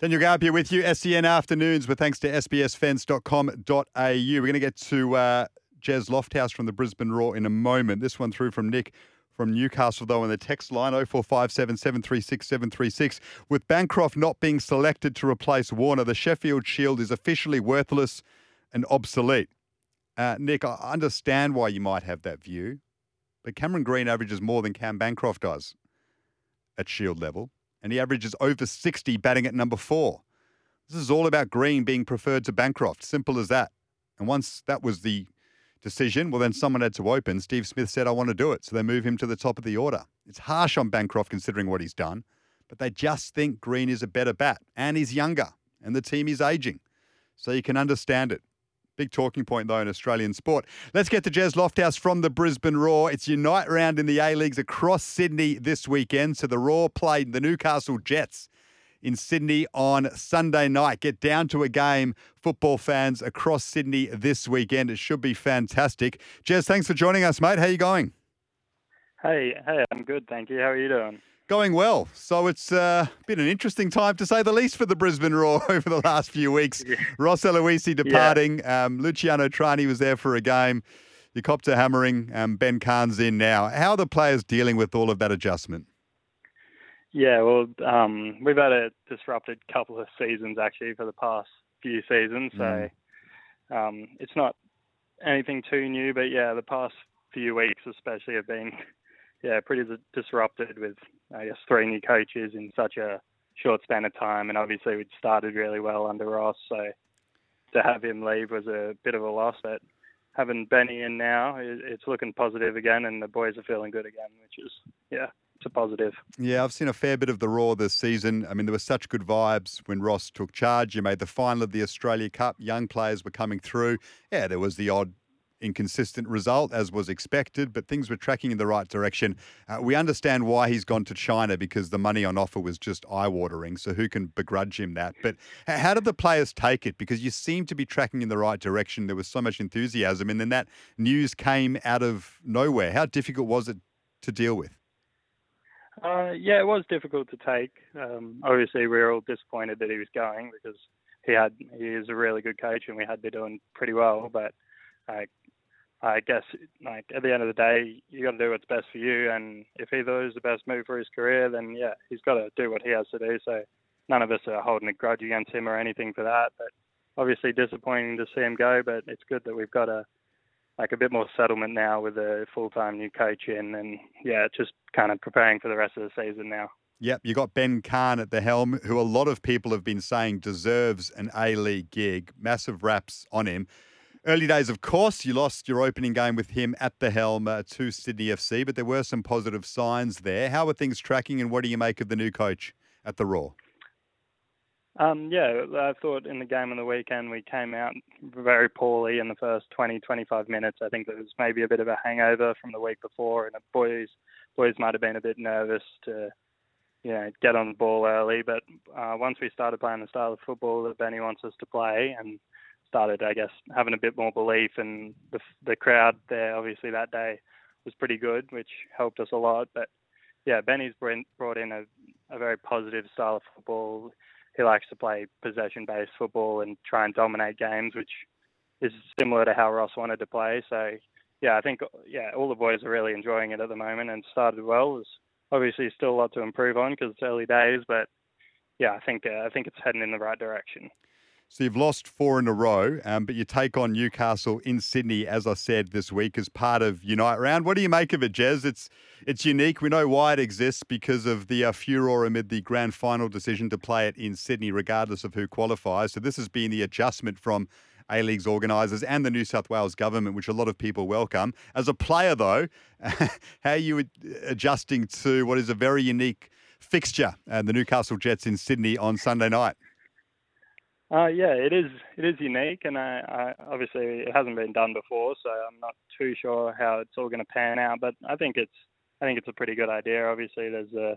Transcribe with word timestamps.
Daniel 0.00 0.20
Garb 0.20 0.42
here 0.42 0.52
with 0.52 0.72
you, 0.72 0.82
SEN 0.92 1.24
Afternoons, 1.24 1.86
with 1.86 2.00
thanks 2.00 2.18
to 2.18 2.28
sbsfence.com.au. 2.28 3.92
We're 3.94 4.40
going 4.40 4.52
to 4.54 4.58
get 4.58 4.74
to 4.76 5.14
uh, 5.14 5.46
Jez 5.80 6.10
Lofthouse 6.10 6.52
from 6.52 6.66
the 6.66 6.72
Brisbane 6.72 7.12
Roar 7.12 7.36
in 7.36 7.46
a 7.46 7.50
moment. 7.50 8.02
This 8.02 8.18
one 8.18 8.32
through 8.32 8.50
from 8.50 8.68
Nick 8.68 8.92
from 9.36 9.54
Newcastle, 9.54 10.04
though, 10.04 10.24
on 10.24 10.28
the 10.30 10.36
text 10.36 10.72
line 10.72 10.92
0457 10.92 11.76
736 11.76 12.44
736. 12.44 13.20
With 13.48 13.68
Bancroft 13.68 14.16
not 14.16 14.40
being 14.40 14.58
selected 14.58 15.14
to 15.14 15.28
replace 15.28 15.72
Warner, 15.72 16.02
the 16.02 16.12
Sheffield 16.12 16.66
Shield 16.66 16.98
is 16.98 17.12
officially 17.12 17.60
worthless 17.60 18.20
and 18.72 18.84
obsolete. 18.90 19.48
Uh, 20.16 20.34
Nick, 20.40 20.64
I 20.64 20.74
understand 20.82 21.54
why 21.54 21.68
you 21.68 21.80
might 21.80 22.02
have 22.02 22.22
that 22.22 22.42
view, 22.42 22.80
but 23.44 23.54
Cameron 23.54 23.84
Green 23.84 24.08
averages 24.08 24.40
more 24.40 24.60
than 24.60 24.72
Cam 24.72 24.98
Bancroft 24.98 25.42
does 25.42 25.76
at 26.76 26.88
Shield 26.88 27.20
level 27.20 27.50
and 27.84 27.92
he 27.92 28.00
averages 28.00 28.34
over 28.40 28.64
60 28.64 29.18
batting 29.18 29.46
at 29.46 29.54
number 29.54 29.76
four. 29.76 30.22
This 30.88 30.98
is 30.98 31.10
all 31.10 31.26
about 31.26 31.50
Green 31.50 31.84
being 31.84 32.06
preferred 32.06 32.44
to 32.46 32.52
Bancroft. 32.52 33.04
Simple 33.04 33.38
as 33.38 33.48
that. 33.48 33.72
And 34.18 34.26
once 34.26 34.62
that 34.66 34.82
was 34.82 35.02
the 35.02 35.26
decision, 35.82 36.30
well, 36.30 36.40
then 36.40 36.54
someone 36.54 36.80
had 36.80 36.94
to 36.94 37.10
open. 37.10 37.40
Steve 37.40 37.66
Smith 37.66 37.90
said, 37.90 38.06
I 38.06 38.10
want 38.10 38.28
to 38.28 38.34
do 38.34 38.52
it. 38.52 38.64
So 38.64 38.74
they 38.74 38.82
move 38.82 39.04
him 39.04 39.18
to 39.18 39.26
the 39.26 39.36
top 39.36 39.58
of 39.58 39.64
the 39.64 39.76
order. 39.76 40.04
It's 40.26 40.38
harsh 40.38 40.78
on 40.78 40.88
Bancroft 40.88 41.28
considering 41.28 41.68
what 41.68 41.82
he's 41.82 41.92
done, 41.92 42.24
but 42.68 42.78
they 42.78 42.88
just 42.88 43.34
think 43.34 43.60
Green 43.60 43.90
is 43.90 44.02
a 44.02 44.06
better 44.06 44.32
bat 44.32 44.62
and 44.74 44.96
he's 44.96 45.14
younger 45.14 45.50
and 45.82 45.94
the 45.94 46.02
team 46.02 46.26
is 46.26 46.40
aging. 46.40 46.80
So 47.36 47.50
you 47.50 47.60
can 47.60 47.76
understand 47.76 48.32
it. 48.32 48.40
Big 48.96 49.10
talking 49.10 49.44
point, 49.44 49.68
though, 49.68 49.80
in 49.80 49.88
Australian 49.88 50.32
sport. 50.34 50.66
Let's 50.92 51.08
get 51.08 51.24
to 51.24 51.30
Jez 51.30 51.54
Lofthouse 51.54 51.98
from 51.98 52.20
the 52.20 52.30
Brisbane 52.30 52.76
Roar. 52.76 53.10
It's 53.10 53.26
Unite 53.26 53.68
round 53.68 53.98
in 53.98 54.06
the 54.06 54.20
A 54.20 54.34
Leagues 54.34 54.58
across 54.58 55.02
Sydney 55.02 55.54
this 55.54 55.88
weekend. 55.88 56.36
So 56.36 56.46
the 56.46 56.58
Roar 56.58 56.88
played 56.88 57.32
the 57.32 57.40
Newcastle 57.40 57.98
Jets 57.98 58.48
in 59.02 59.16
Sydney 59.16 59.66
on 59.74 60.10
Sunday 60.14 60.68
night. 60.68 61.00
Get 61.00 61.20
down 61.20 61.48
to 61.48 61.62
a 61.62 61.68
game, 61.68 62.14
football 62.40 62.78
fans 62.78 63.20
across 63.20 63.64
Sydney 63.64 64.06
this 64.06 64.46
weekend. 64.48 64.90
It 64.90 64.98
should 64.98 65.20
be 65.20 65.34
fantastic. 65.34 66.20
Jez, 66.44 66.64
thanks 66.64 66.86
for 66.86 66.94
joining 66.94 67.24
us, 67.24 67.40
mate. 67.40 67.58
How 67.58 67.66
are 67.66 67.70
you 67.70 67.76
going? 67.76 68.12
Hey, 69.22 69.54
hey, 69.66 69.84
I'm 69.90 70.04
good, 70.04 70.26
thank 70.28 70.50
you. 70.50 70.58
How 70.58 70.70
are 70.70 70.76
you 70.76 70.88
doing? 70.88 71.20
Going 71.46 71.74
well. 71.74 72.08
So 72.14 72.46
it's 72.46 72.72
uh, 72.72 73.06
been 73.26 73.38
an 73.38 73.48
interesting 73.48 73.90
time 73.90 74.16
to 74.16 74.24
say 74.24 74.42
the 74.42 74.52
least 74.52 74.78
for 74.78 74.86
the 74.86 74.96
Brisbane 74.96 75.34
Roar 75.34 75.62
over 75.68 75.90
the 75.90 76.00
last 76.02 76.30
few 76.30 76.50
weeks. 76.50 76.82
Yeah. 76.86 76.96
Ross 77.18 77.42
Aloisi 77.42 77.94
departing. 77.94 78.60
Yeah. 78.60 78.84
Um, 78.84 78.98
Luciano 78.98 79.48
Trani 79.48 79.86
was 79.86 79.98
there 79.98 80.16
for 80.16 80.36
a 80.36 80.40
game. 80.40 80.82
You 81.34 81.42
copped 81.42 81.68
a 81.68 81.76
hammering. 81.76 82.30
Um, 82.32 82.56
ben 82.56 82.80
Cahn's 82.80 83.18
in 83.20 83.36
now. 83.36 83.68
How 83.68 83.90
are 83.90 83.96
the 83.96 84.06
players 84.06 84.42
dealing 84.42 84.76
with 84.76 84.94
all 84.94 85.10
of 85.10 85.18
that 85.18 85.32
adjustment? 85.32 85.86
Yeah, 87.12 87.42
well, 87.42 87.66
um, 87.86 88.42
we've 88.42 88.56
had 88.56 88.72
a 88.72 88.90
disrupted 89.08 89.58
couple 89.72 90.00
of 90.00 90.08
seasons 90.18 90.56
actually 90.58 90.94
for 90.94 91.04
the 91.04 91.12
past 91.12 91.48
few 91.82 92.00
seasons. 92.08 92.52
So 92.56 92.88
mm. 93.70 93.88
um, 93.88 94.08
it's 94.18 94.34
not 94.34 94.56
anything 95.24 95.62
too 95.70 95.88
new, 95.88 96.14
but 96.14 96.30
yeah, 96.30 96.54
the 96.54 96.62
past 96.62 96.94
few 97.32 97.54
weeks 97.54 97.82
especially 97.88 98.34
have 98.34 98.46
been 98.46 98.72
yeah 99.44 99.60
pretty 99.60 99.84
disrupted 100.12 100.78
with 100.78 100.96
I 101.36 101.46
guess 101.46 101.56
three 101.68 101.86
new 101.86 102.00
coaches 102.00 102.52
in 102.54 102.72
such 102.74 102.96
a 102.96 103.20
short 103.54 103.82
span 103.82 104.04
of 104.04 104.14
time, 104.18 104.48
and 104.48 104.58
obviously 104.58 104.96
we'd 104.96 105.08
started 105.18 105.54
really 105.54 105.80
well 105.80 106.06
under 106.06 106.26
Ross, 106.26 106.56
so 106.68 106.88
to 107.74 107.82
have 107.82 108.02
him 108.02 108.24
leave 108.24 108.50
was 108.50 108.66
a 108.66 108.96
bit 109.04 109.14
of 109.14 109.22
a 109.22 109.30
loss. 109.30 109.56
But 109.62 109.80
having 110.32 110.66
Benny 110.66 111.02
in 111.02 111.18
now, 111.18 111.56
it's 111.58 112.04
looking 112.06 112.32
positive 112.32 112.76
again, 112.76 113.04
and 113.04 113.22
the 113.22 113.28
boys 113.28 113.56
are 113.56 113.62
feeling 113.62 113.90
good 113.90 114.06
again, 114.06 114.30
which 114.42 114.64
is 114.64 114.72
yeah. 115.10 115.26
It's 115.56 115.66
a 115.66 115.70
positive. 115.70 116.14
Yeah, 116.36 116.64
I've 116.64 116.72
seen 116.72 116.88
a 116.88 116.92
fair 116.92 117.16
bit 117.16 117.28
of 117.28 117.38
the 117.38 117.48
Roar 117.48 117.76
this 117.76 117.94
season. 117.94 118.44
I 118.50 118.54
mean, 118.54 118.66
there 118.66 118.72
were 118.72 118.78
such 118.80 119.08
good 119.08 119.22
vibes 119.22 119.80
when 119.86 120.02
Ross 120.02 120.28
took 120.28 120.50
charge. 120.50 120.96
You 120.96 121.02
made 121.02 121.20
the 121.20 121.26
final 121.26 121.62
of 121.62 121.70
the 121.70 121.80
Australia 121.80 122.28
Cup. 122.28 122.56
Young 122.58 122.88
players 122.88 123.24
were 123.24 123.30
coming 123.30 123.60
through. 123.60 123.98
Yeah, 124.32 124.48
there 124.48 124.58
was 124.58 124.74
the 124.74 124.90
odd 124.90 125.12
inconsistent 125.64 126.28
result, 126.28 126.72
as 126.72 126.92
was 126.92 127.08
expected, 127.08 127.72
but 127.72 127.88
things 127.88 128.10
were 128.10 128.16
tracking 128.16 128.50
in 128.50 128.58
the 128.58 128.66
right 128.66 128.86
direction. 128.86 129.36
Uh, 129.68 129.78
we 129.80 129.94
understand 129.94 130.46
why 130.46 130.68
he's 130.68 130.84
gone 130.84 131.04
to 131.06 131.14
China 131.14 131.56
because 131.56 131.90
the 131.90 131.98
money 131.98 132.24
on 132.24 132.38
offer 132.38 132.60
was 132.60 132.78
just 132.78 133.04
eye 133.10 133.28
watering. 133.28 133.76
So 133.76 133.94
who 133.94 134.08
can 134.08 134.26
begrudge 134.26 134.78
him 134.78 134.94
that? 134.94 135.14
But 135.22 135.36
how 135.66 135.94
did 135.94 136.04
the 136.04 136.14
players 136.14 136.52
take 136.52 136.86
it? 136.86 136.98
Because 136.98 137.24
you 137.24 137.30
seem 137.30 137.66
to 137.66 137.74
be 137.74 137.86
tracking 137.86 138.22
in 138.22 138.28
the 138.28 138.38
right 138.38 138.60
direction. 138.60 139.06
There 139.06 139.16
was 139.16 139.28
so 139.28 139.40
much 139.40 139.58
enthusiasm, 139.60 140.30
and 140.30 140.40
then 140.40 140.50
that 140.50 140.68
news 140.98 141.34
came 141.34 141.78
out 141.84 142.02
of 142.02 142.38
nowhere. 142.44 142.92
How 142.92 143.06
difficult 143.06 143.48
was 143.48 143.68
it 143.68 143.78
to 144.22 144.32
deal 144.32 144.54
with? 144.54 144.76
Uh, 146.02 146.32
yeah, 146.32 146.60
it 146.60 146.66
was 146.66 146.84
difficult 146.88 147.30
to 147.30 147.36
take. 147.36 147.70
Um, 147.98 148.40
obviously, 148.42 148.82
we 148.82 148.98
were 148.98 149.12
all 149.12 149.22
disappointed 149.26 149.78
that 149.78 149.90
he 149.90 149.96
was 149.96 150.08
going 150.14 150.50
because 150.52 150.76
he 151.24 151.32
had 151.32 151.52
he 151.78 151.86
is 151.86 152.08
a 152.08 152.14
really 152.14 152.42
good 152.42 152.60
coach 152.60 152.84
and 152.88 152.96
we 152.96 153.04
had 153.04 153.22
been 153.22 153.30
doing 153.30 153.60
pretty 153.74 153.92
well. 153.92 154.28
But 154.32 154.52
uh, 155.08 155.22
I 156.04 156.20
guess 156.20 156.42
like 156.84 157.06
at 157.14 157.22
the 157.22 157.32
end 157.32 157.42
of 157.42 157.48
the 157.48 157.54
day, 157.54 158.02
you 158.10 158.22
got 158.22 158.32
to 158.32 158.38
do 158.38 158.50
what's 158.50 158.66
best 158.66 158.86
for 158.92 158.98
you. 158.98 159.30
And 159.30 159.64
if 159.76 159.92
either 159.92 160.26
is 160.26 160.34
the 160.34 160.40
best 160.40 160.62
move 160.66 160.84
for 160.86 160.98
his 160.98 161.08
career, 161.14 161.48
then 161.48 161.74
yeah, 161.76 161.94
he's 162.10 162.20
got 162.24 162.34
to 162.34 162.50
do 162.56 162.70
what 162.70 162.82
he 162.82 162.90
has 162.90 163.06
to 163.12 163.18
do. 163.18 163.38
So 163.44 163.62
none 164.08 164.22
of 164.22 164.30
us 164.30 164.40
are 164.46 164.62
holding 164.62 164.88
a 164.88 164.92
grudge 164.92 165.22
against 165.22 165.52
him 165.52 165.68
or 165.68 165.78
anything 165.78 166.12
for 166.12 166.22
that. 166.24 166.52
But 166.58 166.68
obviously 167.16 167.52
disappointing 167.52 168.18
to 168.18 168.26
see 168.34 168.42
him 168.42 168.54
go. 168.54 168.82
But 168.84 169.04
it's 169.06 169.22
good 169.28 169.42
that 169.44 169.56
we've 169.56 169.70
got 169.70 169.88
a 169.88 170.04
like 170.78 170.92
a 170.92 170.96
bit 170.96 171.12
more 171.12 171.26
settlement 171.36 171.72
now 171.72 172.00
with 172.00 172.18
a 172.18 172.46
full-time 172.52 172.98
new 172.98 173.08
coach 173.10 173.42
in, 173.46 173.76
and 173.76 173.98
yeah, 174.24 174.48
just 174.56 174.72
kind 174.92 175.12
of 175.12 175.20
preparing 175.20 175.60
for 175.60 175.68
the 175.68 175.76
rest 175.76 175.96
of 175.96 176.02
the 176.02 176.10
season 176.20 176.48
now. 176.48 176.68
Yep, 177.00 177.20
you 177.24 177.34
got 177.34 177.54
Ben 177.54 177.82
Cahn 177.82 178.18
at 178.18 178.30
the 178.30 178.40
helm, 178.40 178.80
who 178.84 178.98
a 178.98 179.02
lot 179.02 179.28
of 179.28 179.42
people 179.42 179.72
have 179.72 179.84
been 179.84 180.00
saying 180.00 180.40
deserves 180.40 181.10
an 181.10 181.30
A 181.36 181.54
League 181.54 181.90
gig. 181.90 182.32
Massive 182.38 182.82
raps 182.82 183.26
on 183.30 183.46
him. 183.46 183.66
Early 184.26 184.46
days, 184.46 184.70
of 184.70 184.80
course, 184.80 185.26
you 185.26 185.34
lost 185.34 185.68
your 185.68 185.82
opening 185.82 186.14
game 186.14 186.34
with 186.34 186.50
him 186.50 186.74
at 186.80 186.98
the 186.98 187.10
helm 187.10 187.46
uh, 187.46 187.62
to 187.72 187.90
Sydney 187.90 188.28
FC, 188.28 188.64
but 188.64 188.74
there 188.74 188.84
were 188.86 189.02
some 189.02 189.22
positive 189.22 189.66
signs 189.66 190.20
there. 190.20 190.48
How 190.48 190.66
are 190.66 190.72
things 190.72 190.98
tracking, 190.98 191.42
and 191.42 191.50
what 191.50 191.62
do 191.62 191.68
you 191.68 191.76
make 191.76 192.00
of 192.00 192.08
the 192.08 192.16
new 192.16 192.30
coach 192.30 192.74
at 193.04 193.18
the 193.18 193.26
Roar? 193.26 193.52
Um, 194.98 195.28
yeah, 195.30 195.64
I 195.76 195.92
thought 196.00 196.26
in 196.26 196.38
the 196.38 196.46
game 196.46 196.70
on 196.70 196.78
the 196.78 196.86
weekend 196.86 197.30
we 197.30 197.42
came 197.42 197.74
out 197.74 197.92
very 198.22 198.70
poorly 198.70 199.18
in 199.18 199.28
the 199.28 199.34
first 199.34 199.66
20, 199.76 200.00
25 200.00 200.48
minutes. 200.48 200.78
I 200.80 200.88
think 200.88 201.06
there 201.06 201.16
was 201.16 201.26
maybe 201.38 201.62
a 201.62 201.68
bit 201.68 201.80
of 201.80 201.88
a 201.88 201.98
hangover 202.02 202.54
from 202.62 202.72
the 202.72 202.80
week 202.80 203.02
before, 203.02 203.44
and 203.44 203.54
the 203.54 203.60
boys 203.74 204.08
boys 204.56 204.74
might 204.78 204.94
have 204.94 205.02
been 205.02 205.16
a 205.16 205.20
bit 205.20 205.36
nervous 205.36 205.82
to 206.06 206.30
you 207.02 207.12
know 207.12 207.30
get 207.42 207.56
on 207.56 207.68
the 207.68 207.74
ball 207.74 208.06
early. 208.06 208.40
But 208.40 208.62
uh, 208.96 209.16
once 209.18 209.36
we 209.42 209.50
started 209.52 209.80
playing 209.80 210.00
the 210.00 210.08
style 210.08 210.32
of 210.32 210.38
football 210.46 210.84
that 210.84 210.96
Benny 210.96 211.20
wants 211.20 211.44
us 211.44 211.52
to 211.60 211.66
play, 211.66 212.16
and 212.18 212.38
started, 212.94 213.24
I 213.24 213.34
guess, 213.34 213.50
having 213.74 213.92
a 213.92 213.98
bit 213.98 214.16
more 214.16 214.30
belief, 214.30 214.70
and 214.76 215.14
the 215.32 215.40
the 215.66 215.74
crowd 215.74 216.14
there 216.28 216.54
obviously 216.54 216.90
that 216.90 217.10
day 217.10 217.40
was 217.84 217.94
pretty 217.98 218.16
good, 218.16 218.46
which 218.52 218.68
helped 218.96 219.18
us 219.18 219.32
a 219.32 219.36
lot. 219.36 219.68
But 219.74 219.88
yeah, 220.46 220.60
Benny's 220.60 220.94
brought 221.00 221.58
in 221.58 221.72
a, 221.72 221.82
a 222.30 222.38
very 222.38 222.56
positive 222.56 223.06
style 223.12 223.36
of 223.36 223.42
football. 223.54 224.12
He 224.56 224.62
likes 224.62 224.86
to 224.90 224.96
play 224.96 225.26
possession-based 225.42 226.12
football 226.16 226.60
and 226.60 226.76
try 226.88 227.04
and 227.04 227.12
dominate 227.14 227.58
games, 227.58 227.96
which 227.96 228.10
is 228.80 228.92
similar 229.18 229.44
to 229.44 229.54
how 229.54 229.72
Ross 229.72 229.90
wanted 229.96 230.20
to 230.20 230.26
play. 230.26 230.62
So 230.70 230.92
yeah, 231.40 231.56
I 231.56 231.60
think 231.62 231.80
yeah, 232.08 232.30
all 232.36 232.48
the 232.48 232.54
boys 232.54 232.84
are 232.84 232.90
really 232.90 233.12
enjoying 233.12 233.50
it 233.50 233.60
at 233.60 233.68
the 233.68 233.76
moment 233.76 234.10
and 234.10 234.24
started 234.30 234.64
well. 234.64 234.94
There's 234.94 235.08
obviously 235.50 235.90
still 235.96 236.10
a 236.10 236.20
lot 236.20 236.32
to 236.34 236.42
improve 236.42 236.76
on 236.76 236.92
because 236.92 237.10
it's 237.10 237.22
early 237.22 237.46
days, 237.46 237.80
but 237.88 238.08
yeah, 238.78 238.92
I 238.92 239.00
think 239.04 239.24
uh, 239.26 239.44
I 239.44 239.50
think 239.50 239.66
it's 239.66 239.76
heading 239.84 240.02
in 240.02 240.12
the 240.12 240.18
right 240.18 240.38
direction. 240.38 240.90
So 241.48 241.62
you've 241.62 241.76
lost 241.76 242.08
four 242.08 242.40
in 242.40 242.48
a 242.48 242.52
row, 242.52 242.98
um, 243.04 243.26
but 243.26 243.36
you 243.36 243.44
take 243.44 243.76
on 243.76 243.92
Newcastle 243.92 244.58
in 244.64 244.80
Sydney, 244.80 245.26
as 245.26 245.46
I 245.46 245.54
said 245.54 245.92
this 245.92 246.10
week, 246.10 246.36
as 246.36 246.48
part 246.48 246.82
of 246.82 247.04
Unite 247.04 247.38
Round. 247.38 247.64
What 247.64 247.76
do 247.76 247.82
you 247.82 247.88
make 247.88 248.12
of 248.12 248.22
it, 248.22 248.32
Jez? 248.32 248.64
It's 248.64 248.88
it's 249.26 249.44
unique. 249.44 249.80
We 249.80 249.88
know 249.88 250.08
why 250.08 250.32
it 250.32 250.38
exists 250.40 250.82
because 250.82 251.26
of 251.26 251.46
the 251.46 251.64
uh, 251.64 251.72
furor 251.72 252.26
amid 252.26 252.48
the 252.48 252.60
grand 252.60 252.94
final 252.94 253.28
decision 253.28 253.70
to 253.70 253.78
play 253.78 254.08
it 254.08 254.16
in 254.16 254.34
Sydney, 254.34 254.72
regardless 254.72 255.22
of 255.22 255.34
who 255.34 255.46
qualifies. 255.46 256.12
So 256.12 256.20
this 256.20 256.36
has 256.36 256.48
been 256.48 256.70
the 256.70 256.82
adjustment 256.82 257.38
from 257.38 257.68
A 258.10 258.22
League's 258.22 258.46
organisers 258.46 259.02
and 259.02 259.24
the 259.24 259.30
New 259.30 259.44
South 259.44 259.70
Wales 259.70 259.94
government, 259.94 260.34
which 260.34 260.48
a 260.48 260.52
lot 260.52 260.68
of 260.68 260.76
people 260.76 261.06
welcome. 261.06 261.54
As 261.74 261.88
a 261.88 261.94
player, 261.94 262.34
though, 262.34 262.66
how 263.00 263.70
are 263.70 263.76
you 263.76 264.04
adjusting 264.42 265.06
to 265.06 265.46
what 265.46 265.56
is 265.56 265.68
a 265.68 265.74
very 265.74 266.02
unique 266.02 266.50
fixture, 266.84 267.34
and 267.46 267.68
the 267.68 267.72
Newcastle 267.72 268.16
Jets 268.16 268.46
in 268.46 268.56
Sydney 268.56 268.96
on 268.98 269.16
Sunday 269.16 269.48
night. 269.48 269.76
Uh, 271.12 271.26
yeah, 271.26 271.52
it 271.52 271.72
is. 271.72 271.90
It 272.16 272.24
is 272.24 272.34
unique, 272.40 272.80
and 272.84 272.96
I, 272.96 273.54
I, 273.58 273.64
obviously 273.72 274.20
it 274.20 274.34
hasn't 274.34 274.56
been 274.56 274.72
done 274.72 274.94
before, 274.94 275.34
so 275.42 275.50
I'm 275.50 275.78
not 275.80 275.94
too 276.18 276.34
sure 276.40 276.74
how 276.78 276.98
it's 277.00 277.12
all 277.18 277.28
going 277.28 277.40
to 277.44 277.52
pan 277.52 277.78
out. 277.78 277.98
But 278.00 278.14
I 278.28 278.36
think 278.36 278.56
it's, 278.56 278.72
I 279.20 279.26
think 279.26 279.38
it's 279.38 279.48
a 279.48 279.52
pretty 279.52 279.74
good 279.74 279.90
idea. 279.90 280.26
Obviously, 280.26 280.70
there's 280.70 280.90
the 280.92 281.16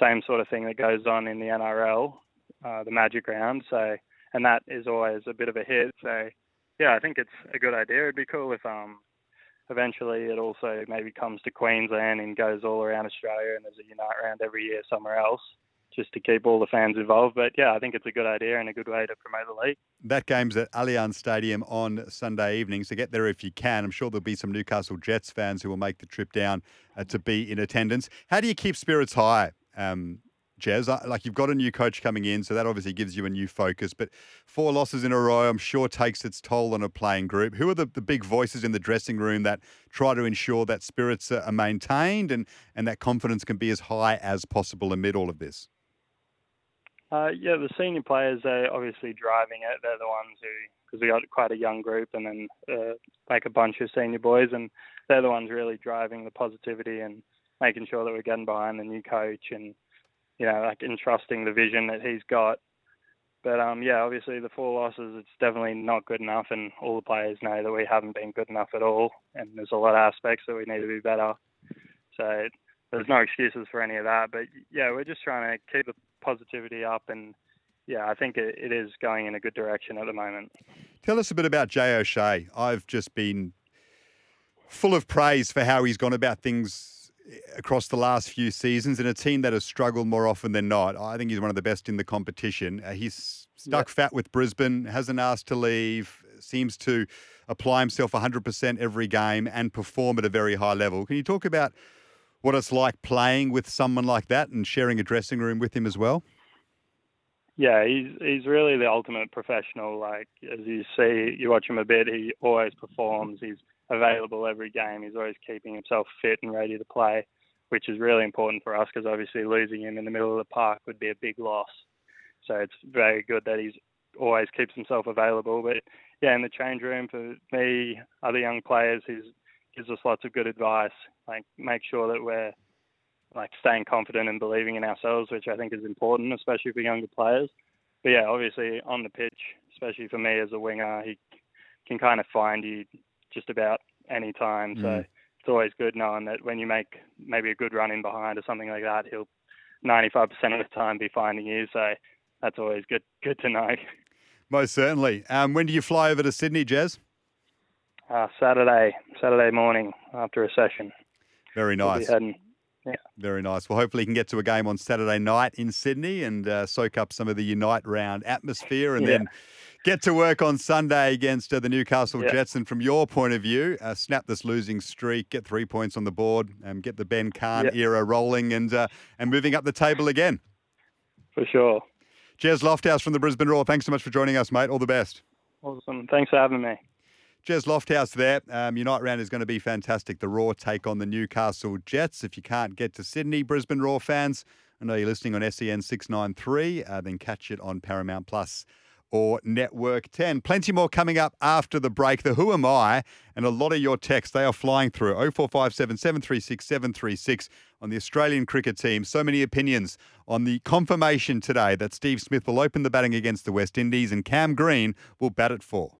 same 0.00 0.22
sort 0.26 0.40
of 0.40 0.48
thing 0.48 0.64
that 0.64 0.78
goes 0.78 1.06
on 1.06 1.28
in 1.28 1.38
the 1.38 1.46
NRL, 1.46 2.14
uh, 2.64 2.84
the 2.84 2.90
Magic 2.90 3.28
Round. 3.28 3.62
So, 3.68 3.96
and 4.32 4.44
that 4.44 4.62
is 4.66 4.86
always 4.86 5.22
a 5.28 5.34
bit 5.34 5.50
of 5.50 5.56
a 5.56 5.64
hit. 5.64 5.94
So, 6.02 6.28
yeah, 6.80 6.94
I 6.94 6.98
think 6.98 7.18
it's 7.18 7.30
a 7.54 7.58
good 7.58 7.74
idea. 7.74 8.04
It'd 8.04 8.16
be 8.16 8.24
cool 8.24 8.52
if 8.52 8.64
um, 8.64 8.98
eventually 9.68 10.24
it 10.24 10.38
also 10.38 10.84
maybe 10.88 11.12
comes 11.12 11.42
to 11.42 11.50
Queensland 11.50 12.20
and 12.20 12.34
goes 12.34 12.62
all 12.64 12.82
around 12.82 13.06
Australia, 13.06 13.56
and 13.56 13.64
there's 13.64 13.78
a 13.78 13.88
Unite 13.88 14.16
Round 14.24 14.40
every 14.42 14.64
year 14.64 14.80
somewhere 14.88 15.16
else 15.16 15.42
just 15.94 16.12
to 16.12 16.20
keep 16.20 16.46
all 16.46 16.58
the 16.58 16.66
fans 16.66 16.96
involved. 16.96 17.34
But 17.34 17.52
yeah, 17.56 17.72
I 17.72 17.78
think 17.78 17.94
it's 17.94 18.06
a 18.06 18.12
good 18.12 18.26
idea 18.26 18.58
and 18.58 18.68
a 18.68 18.72
good 18.72 18.88
way 18.88 19.06
to 19.06 19.14
promote 19.16 19.46
the 19.46 19.66
league. 19.66 19.76
That 20.04 20.26
game's 20.26 20.56
at 20.56 20.70
Allianz 20.72 21.14
Stadium 21.14 21.62
on 21.64 22.04
Sunday 22.08 22.58
evening, 22.58 22.84
so 22.84 22.96
get 22.96 23.12
there 23.12 23.26
if 23.26 23.44
you 23.44 23.52
can. 23.52 23.84
I'm 23.84 23.90
sure 23.90 24.10
there'll 24.10 24.22
be 24.22 24.36
some 24.36 24.52
Newcastle 24.52 24.96
Jets 24.96 25.30
fans 25.30 25.62
who 25.62 25.68
will 25.68 25.76
make 25.76 25.98
the 25.98 26.06
trip 26.06 26.32
down 26.32 26.62
uh, 26.96 27.04
to 27.04 27.18
be 27.18 27.50
in 27.50 27.58
attendance. 27.58 28.08
How 28.28 28.40
do 28.40 28.48
you 28.48 28.54
keep 28.54 28.76
spirits 28.76 29.14
high? 29.14 29.52
Um, 29.76 30.18
Jez, 30.62 30.86
like 31.08 31.24
you've 31.24 31.34
got 31.34 31.50
a 31.50 31.54
new 31.56 31.72
coach 31.72 32.02
coming 32.02 32.24
in, 32.24 32.44
so 32.44 32.54
that 32.54 32.66
obviously 32.66 32.92
gives 32.92 33.16
you 33.16 33.26
a 33.26 33.30
new 33.30 33.48
focus. 33.48 33.94
But 33.94 34.10
four 34.46 34.72
losses 34.72 35.02
in 35.02 35.10
a 35.10 35.18
row, 35.18 35.48
I'm 35.48 35.58
sure 35.58 35.88
takes 35.88 36.24
its 36.24 36.40
toll 36.40 36.72
on 36.72 36.82
a 36.82 36.88
playing 36.88 37.26
group. 37.26 37.56
Who 37.56 37.68
are 37.68 37.74
the, 37.74 37.86
the 37.86 38.00
big 38.00 38.24
voices 38.24 38.62
in 38.62 38.70
the 38.70 38.78
dressing 38.78 39.16
room 39.16 39.42
that 39.42 39.58
try 39.90 40.14
to 40.14 40.24
ensure 40.24 40.64
that 40.66 40.84
spirits 40.84 41.32
are 41.32 41.50
maintained 41.50 42.30
and, 42.30 42.46
and 42.76 42.86
that 42.86 43.00
confidence 43.00 43.44
can 43.44 43.56
be 43.56 43.70
as 43.70 43.80
high 43.80 44.16
as 44.16 44.44
possible 44.44 44.92
amid 44.92 45.16
all 45.16 45.28
of 45.28 45.40
this? 45.40 45.68
Uh, 47.12 47.28
yeah, 47.38 47.56
the 47.56 47.68
senior 47.76 48.02
players 48.02 48.40
are 48.46 48.72
obviously 48.72 49.12
driving 49.12 49.60
it. 49.60 49.80
They're 49.82 49.98
the 49.98 50.08
ones 50.08 50.38
who, 50.40 50.48
because 50.86 51.02
we 51.02 51.08
got 51.08 51.28
quite 51.30 51.52
a 51.52 51.60
young 51.60 51.82
group 51.82 52.08
and 52.14 52.24
then 52.24 52.48
uh, 52.72 52.94
like 53.28 53.44
a 53.44 53.50
bunch 53.50 53.76
of 53.82 53.90
senior 53.94 54.18
boys, 54.18 54.48
and 54.52 54.70
they're 55.08 55.20
the 55.20 55.28
ones 55.28 55.50
really 55.50 55.76
driving 55.76 56.24
the 56.24 56.30
positivity 56.30 57.00
and 57.00 57.22
making 57.60 57.86
sure 57.88 58.02
that 58.04 58.10
we're 58.10 58.22
getting 58.22 58.46
behind 58.46 58.80
the 58.80 58.84
new 58.84 59.02
coach 59.02 59.44
and 59.50 59.74
you 60.38 60.46
know 60.46 60.62
like 60.62 60.82
entrusting 60.82 61.44
the 61.44 61.52
vision 61.52 61.86
that 61.88 62.00
he's 62.00 62.22
got. 62.30 62.58
But 63.44 63.60
um, 63.60 63.82
yeah, 63.82 64.00
obviously 64.00 64.40
the 64.40 64.48
four 64.48 64.80
losses, 64.80 65.16
it's 65.18 65.28
definitely 65.38 65.74
not 65.74 66.06
good 66.06 66.20
enough, 66.20 66.46
and 66.48 66.70
all 66.80 66.96
the 66.96 67.02
players 67.02 67.36
know 67.42 67.62
that 67.62 67.72
we 67.72 67.86
haven't 67.88 68.14
been 68.14 68.30
good 68.30 68.48
enough 68.48 68.70
at 68.74 68.82
all, 68.82 69.10
and 69.34 69.50
there's 69.54 69.72
a 69.72 69.76
lot 69.76 69.90
of 69.90 70.14
aspects 70.14 70.44
that 70.48 70.56
we 70.56 70.64
need 70.66 70.80
to 70.80 70.88
be 70.88 71.00
better. 71.00 71.34
So 72.16 72.48
there's 72.90 73.08
no 73.08 73.16
excuses 73.16 73.66
for 73.70 73.82
any 73.82 73.96
of 73.96 74.04
that. 74.04 74.30
But 74.30 74.42
yeah, 74.70 74.90
we're 74.92 75.04
just 75.04 75.22
trying 75.22 75.58
to 75.58 75.72
keep 75.72 75.86
the 75.86 75.92
positivity 76.22 76.84
up, 76.84 77.02
and 77.08 77.34
yeah, 77.86 78.08
I 78.08 78.14
think 78.14 78.36
it, 78.36 78.54
it 78.58 78.72
is 78.72 78.90
going 79.00 79.26
in 79.26 79.34
a 79.34 79.40
good 79.40 79.54
direction 79.54 79.98
at 79.98 80.06
the 80.06 80.12
moment. 80.12 80.52
Tell 81.02 81.18
us 81.18 81.30
a 81.30 81.34
bit 81.34 81.44
about 81.44 81.68
Jay 81.68 81.96
O'Shea. 81.96 82.48
I've 82.56 82.86
just 82.86 83.14
been 83.14 83.52
full 84.68 84.94
of 84.94 85.06
praise 85.06 85.52
for 85.52 85.64
how 85.64 85.84
he's 85.84 85.96
gone 85.96 86.12
about 86.12 86.40
things 86.40 87.10
across 87.56 87.88
the 87.88 87.96
last 87.96 88.30
few 88.30 88.50
seasons 88.50 88.98
in 88.98 89.06
a 89.06 89.14
team 89.14 89.42
that 89.42 89.52
has 89.52 89.64
struggled 89.64 90.06
more 90.06 90.26
often 90.26 90.52
than 90.52 90.68
not. 90.68 90.96
I 90.96 91.16
think 91.16 91.30
he's 91.30 91.40
one 91.40 91.50
of 91.50 91.56
the 91.56 91.62
best 91.62 91.88
in 91.88 91.96
the 91.96 92.04
competition. 92.04 92.82
Uh, 92.84 92.92
he's 92.92 93.46
stuck 93.56 93.88
yep. 93.88 93.94
fat 93.94 94.12
with 94.12 94.32
Brisbane, 94.32 94.86
hasn't 94.86 95.20
asked 95.20 95.46
to 95.48 95.54
leave, 95.54 96.22
seems 96.40 96.76
to 96.78 97.06
apply 97.48 97.80
himself 97.80 98.12
100% 98.12 98.78
every 98.78 99.06
game 99.06 99.48
and 99.52 99.72
perform 99.72 100.18
at 100.18 100.24
a 100.24 100.28
very 100.28 100.56
high 100.56 100.74
level. 100.74 101.06
Can 101.06 101.16
you 101.16 101.22
talk 101.22 101.44
about 101.44 101.72
what 102.42 102.54
it's 102.54 102.72
like 102.72 103.00
playing 103.02 103.50
with 103.50 103.68
someone 103.68 104.04
like 104.04 104.28
that 104.28 104.50
and 104.50 104.66
sharing 104.66 105.00
a 105.00 105.02
dressing 105.02 105.38
room 105.38 105.58
with 105.58 105.74
him 105.74 105.86
as 105.86 105.96
well? 105.96 106.22
Yeah, 107.56 107.86
he's 107.86 108.08
he's 108.20 108.46
really 108.46 108.76
the 108.76 108.88
ultimate 108.88 109.30
professional. 109.30 109.98
Like 109.98 110.28
as 110.50 110.60
you 110.66 110.84
see, 110.96 111.36
you 111.38 111.50
watch 111.50 111.68
him 111.68 111.78
a 111.78 111.84
bit. 111.84 112.08
He 112.08 112.32
always 112.40 112.72
performs. 112.74 113.38
He's 113.40 113.58
available 113.90 114.46
every 114.46 114.70
game. 114.70 115.02
He's 115.02 115.16
always 115.16 115.36
keeping 115.46 115.74
himself 115.74 116.06
fit 116.20 116.38
and 116.42 116.52
ready 116.52 116.78
to 116.78 116.84
play, 116.84 117.26
which 117.68 117.88
is 117.88 118.00
really 118.00 118.24
important 118.24 118.62
for 118.62 118.76
us 118.76 118.88
because 118.92 119.06
obviously 119.06 119.44
losing 119.44 119.82
him 119.82 119.98
in 119.98 120.04
the 120.04 120.10
middle 120.10 120.32
of 120.32 120.38
the 120.38 120.52
park 120.52 120.80
would 120.86 120.98
be 120.98 121.10
a 121.10 121.14
big 121.20 121.38
loss. 121.38 121.68
So 122.46 122.54
it's 122.54 122.74
very 122.90 123.22
good 123.22 123.44
that 123.44 123.58
he's 123.58 123.74
always 124.18 124.48
keeps 124.56 124.74
himself 124.74 125.06
available. 125.06 125.62
But 125.62 125.78
yeah, 126.22 126.34
in 126.34 126.42
the 126.42 126.48
change 126.48 126.82
room 126.82 127.08
for 127.08 127.34
me, 127.52 128.00
other 128.22 128.38
young 128.38 128.62
players, 128.66 129.02
he's 129.06 129.24
gives 129.74 129.90
us 129.90 129.98
lots 130.04 130.24
of 130.24 130.32
good 130.32 130.46
advice. 130.46 130.90
Like 131.26 131.44
make 131.58 131.82
sure 131.88 132.12
that 132.12 132.22
we're 132.22 132.52
like 133.34 133.50
staying 133.60 133.84
confident 133.88 134.28
and 134.28 134.38
believing 134.38 134.76
in 134.76 134.84
ourselves, 134.84 135.30
which 135.30 135.46
I 135.48 135.56
think 135.56 135.72
is 135.72 135.84
important, 135.84 136.32
especially 136.32 136.72
for 136.72 136.80
younger 136.80 137.06
players. 137.14 137.48
But 138.02 138.10
yeah, 138.10 138.24
obviously 138.26 138.80
on 138.84 139.02
the 139.02 139.08
pitch, 139.08 139.38
especially 139.72 140.08
for 140.08 140.18
me 140.18 140.38
as 140.38 140.52
a 140.52 140.58
winger, 140.58 141.02
he 141.04 141.18
can 141.86 141.98
kind 141.98 142.20
of 142.20 142.26
find 142.32 142.64
you 142.64 142.84
just 143.32 143.48
about 143.48 143.80
any 144.10 144.32
time. 144.32 144.76
Mm. 144.76 144.82
So 144.82 144.98
it's 144.98 145.48
always 145.48 145.72
good 145.78 145.96
knowing 145.96 146.26
that 146.26 146.44
when 146.44 146.58
you 146.58 146.66
make 146.66 146.96
maybe 147.18 147.50
a 147.50 147.54
good 147.54 147.72
run 147.72 147.90
in 147.90 148.02
behind 148.02 148.38
or 148.38 148.42
something 148.46 148.68
like 148.68 148.82
that, 148.82 149.06
he'll 149.10 149.28
95% 149.84 150.24
of 150.24 150.30
the 150.40 150.64
time 150.74 150.98
be 150.98 151.08
finding 151.12 151.46
you. 151.46 151.66
So 151.72 151.94
that's 152.40 152.58
always 152.58 152.84
good 152.88 153.02
good 153.22 153.38
to 153.40 153.48
know. 153.48 153.70
Most 154.50 154.74
certainly. 154.74 155.24
Um, 155.30 155.54
when 155.54 155.66
do 155.66 155.72
you 155.72 155.80
fly 155.80 156.10
over 156.10 156.22
to 156.22 156.30
Sydney, 156.30 156.64
Jez? 156.64 156.98
Uh, 158.12 158.26
Saturday, 158.38 158.94
Saturday 159.20 159.54
morning 159.54 159.92
after 160.12 160.44
a 160.44 160.48
session. 160.54 160.92
Very 161.54 161.76
nice. 161.76 162.08
We'll 162.08 162.34
yeah. 162.84 162.94
Very 163.16 163.42
nice. 163.42 163.68
Well, 163.68 163.78
hopefully, 163.78 164.02
you 164.02 164.06
can 164.06 164.14
get 164.14 164.28
to 164.28 164.38
a 164.38 164.42
game 164.42 164.66
on 164.66 164.76
Saturday 164.76 165.18
night 165.18 165.54
in 165.54 165.70
Sydney 165.70 166.24
and 166.24 166.46
uh, 166.48 166.66
soak 166.66 166.98
up 166.98 167.12
some 167.12 167.28
of 167.28 167.36
the 167.36 167.44
Unite 167.44 167.86
round 167.86 168.24
atmosphere 168.24 168.96
and 168.96 169.06
yeah. 169.06 169.18
then 169.18 169.28
get 169.84 170.02
to 170.02 170.12
work 170.12 170.42
on 170.42 170.58
Sunday 170.58 171.14
against 171.14 171.54
uh, 171.54 171.60
the 171.60 171.68
Newcastle 171.68 172.22
yeah. 172.22 172.32
Jets. 172.32 172.56
And 172.56 172.66
from 172.66 172.80
your 172.80 173.06
point 173.06 173.34
of 173.34 173.42
view, 173.42 173.78
uh, 173.80 173.94
snap 173.94 174.26
this 174.26 174.44
losing 174.44 174.80
streak, 174.80 175.30
get 175.30 175.46
three 175.46 175.64
points 175.64 175.96
on 175.96 176.04
the 176.04 176.12
board, 176.12 176.50
and 176.64 176.82
get 176.82 176.96
the 176.96 177.04
Ben 177.04 177.30
Cahn 177.30 177.70
era 177.72 178.02
rolling 178.02 178.52
and, 178.52 178.74
uh, 178.74 178.88
and 179.18 179.30
moving 179.30 179.54
up 179.54 179.64
the 179.64 179.72
table 179.72 180.08
again. 180.08 180.40
For 181.34 181.46
sure. 181.46 181.80
Jez 182.38 182.62
Lofthouse 182.62 183.00
from 183.00 183.12
the 183.12 183.20
Brisbane 183.20 183.48
Roar. 183.48 183.64
Thanks 183.64 183.86
so 183.86 183.92
much 183.92 184.02
for 184.02 184.10
joining 184.10 184.36
us, 184.36 184.50
mate. 184.50 184.70
All 184.70 184.80
the 184.80 184.86
best. 184.86 185.22
Awesome. 185.62 186.08
Thanks 186.10 186.30
for 186.30 186.36
having 186.36 186.62
me. 186.62 186.74
Jez 187.46 187.64
Lofthouse 187.64 188.12
there. 188.12 188.40
Um, 188.50 188.76
Unite 188.76 189.02
round 189.02 189.20
is 189.20 189.28
going 189.28 189.40
to 189.40 189.46
be 189.46 189.58
fantastic. 189.58 190.20
The 190.20 190.28
Roar 190.28 190.54
take 190.54 190.86
on 190.86 190.98
the 190.98 191.06
Newcastle 191.06 191.76
Jets. 191.84 192.22
If 192.22 192.36
you 192.36 192.42
can't 192.42 192.76
get 192.76 192.94
to 192.94 193.04
Sydney, 193.04 193.42
Brisbane 193.42 193.80
Roar 193.80 193.98
fans, 193.98 194.44
I 194.80 194.84
know 194.84 194.94
you're 194.94 195.08
listening 195.08 195.34
on 195.34 195.50
SEN 195.50 195.82
693, 195.82 196.84
uh, 196.84 197.00
then 197.00 197.18
catch 197.18 197.50
it 197.50 197.58
on 197.58 197.80
Paramount 197.80 198.28
Plus 198.28 198.64
or 199.10 199.40
Network 199.42 200.08
10. 200.12 200.40
Plenty 200.40 200.70
more 200.70 200.88
coming 200.88 201.18
up 201.18 201.34
after 201.42 201.80
the 201.80 201.90
break. 201.90 202.22
The 202.22 202.34
Who 202.34 202.52
Am 202.52 202.64
I 202.64 203.02
and 203.34 203.44
a 203.44 203.50
lot 203.50 203.72
of 203.72 203.80
your 203.80 203.96
texts, 203.96 204.32
they 204.32 204.44
are 204.44 204.52
flying 204.52 204.90
through 204.90 205.14
0457 205.14 205.96
736 205.96 206.64
736 206.64 207.48
on 207.80 207.90
the 207.90 207.96
Australian 207.96 208.46
cricket 208.46 208.78
team. 208.78 209.02
So 209.02 209.24
many 209.24 209.42
opinions 209.42 209.98
on 210.28 210.44
the 210.44 210.60
confirmation 210.60 211.40
today 211.40 211.74
that 211.74 211.92
Steve 211.92 212.20
Smith 212.20 212.46
will 212.46 212.60
open 212.60 212.84
the 212.84 212.90
batting 212.90 213.16
against 213.16 213.44
the 213.44 213.52
West 213.52 213.76
Indies 213.76 214.12
and 214.12 214.24
Cam 214.24 214.54
Green 214.54 214.94
will 215.18 215.30
bat 215.30 215.50
it 215.50 215.64
four. 215.64 215.90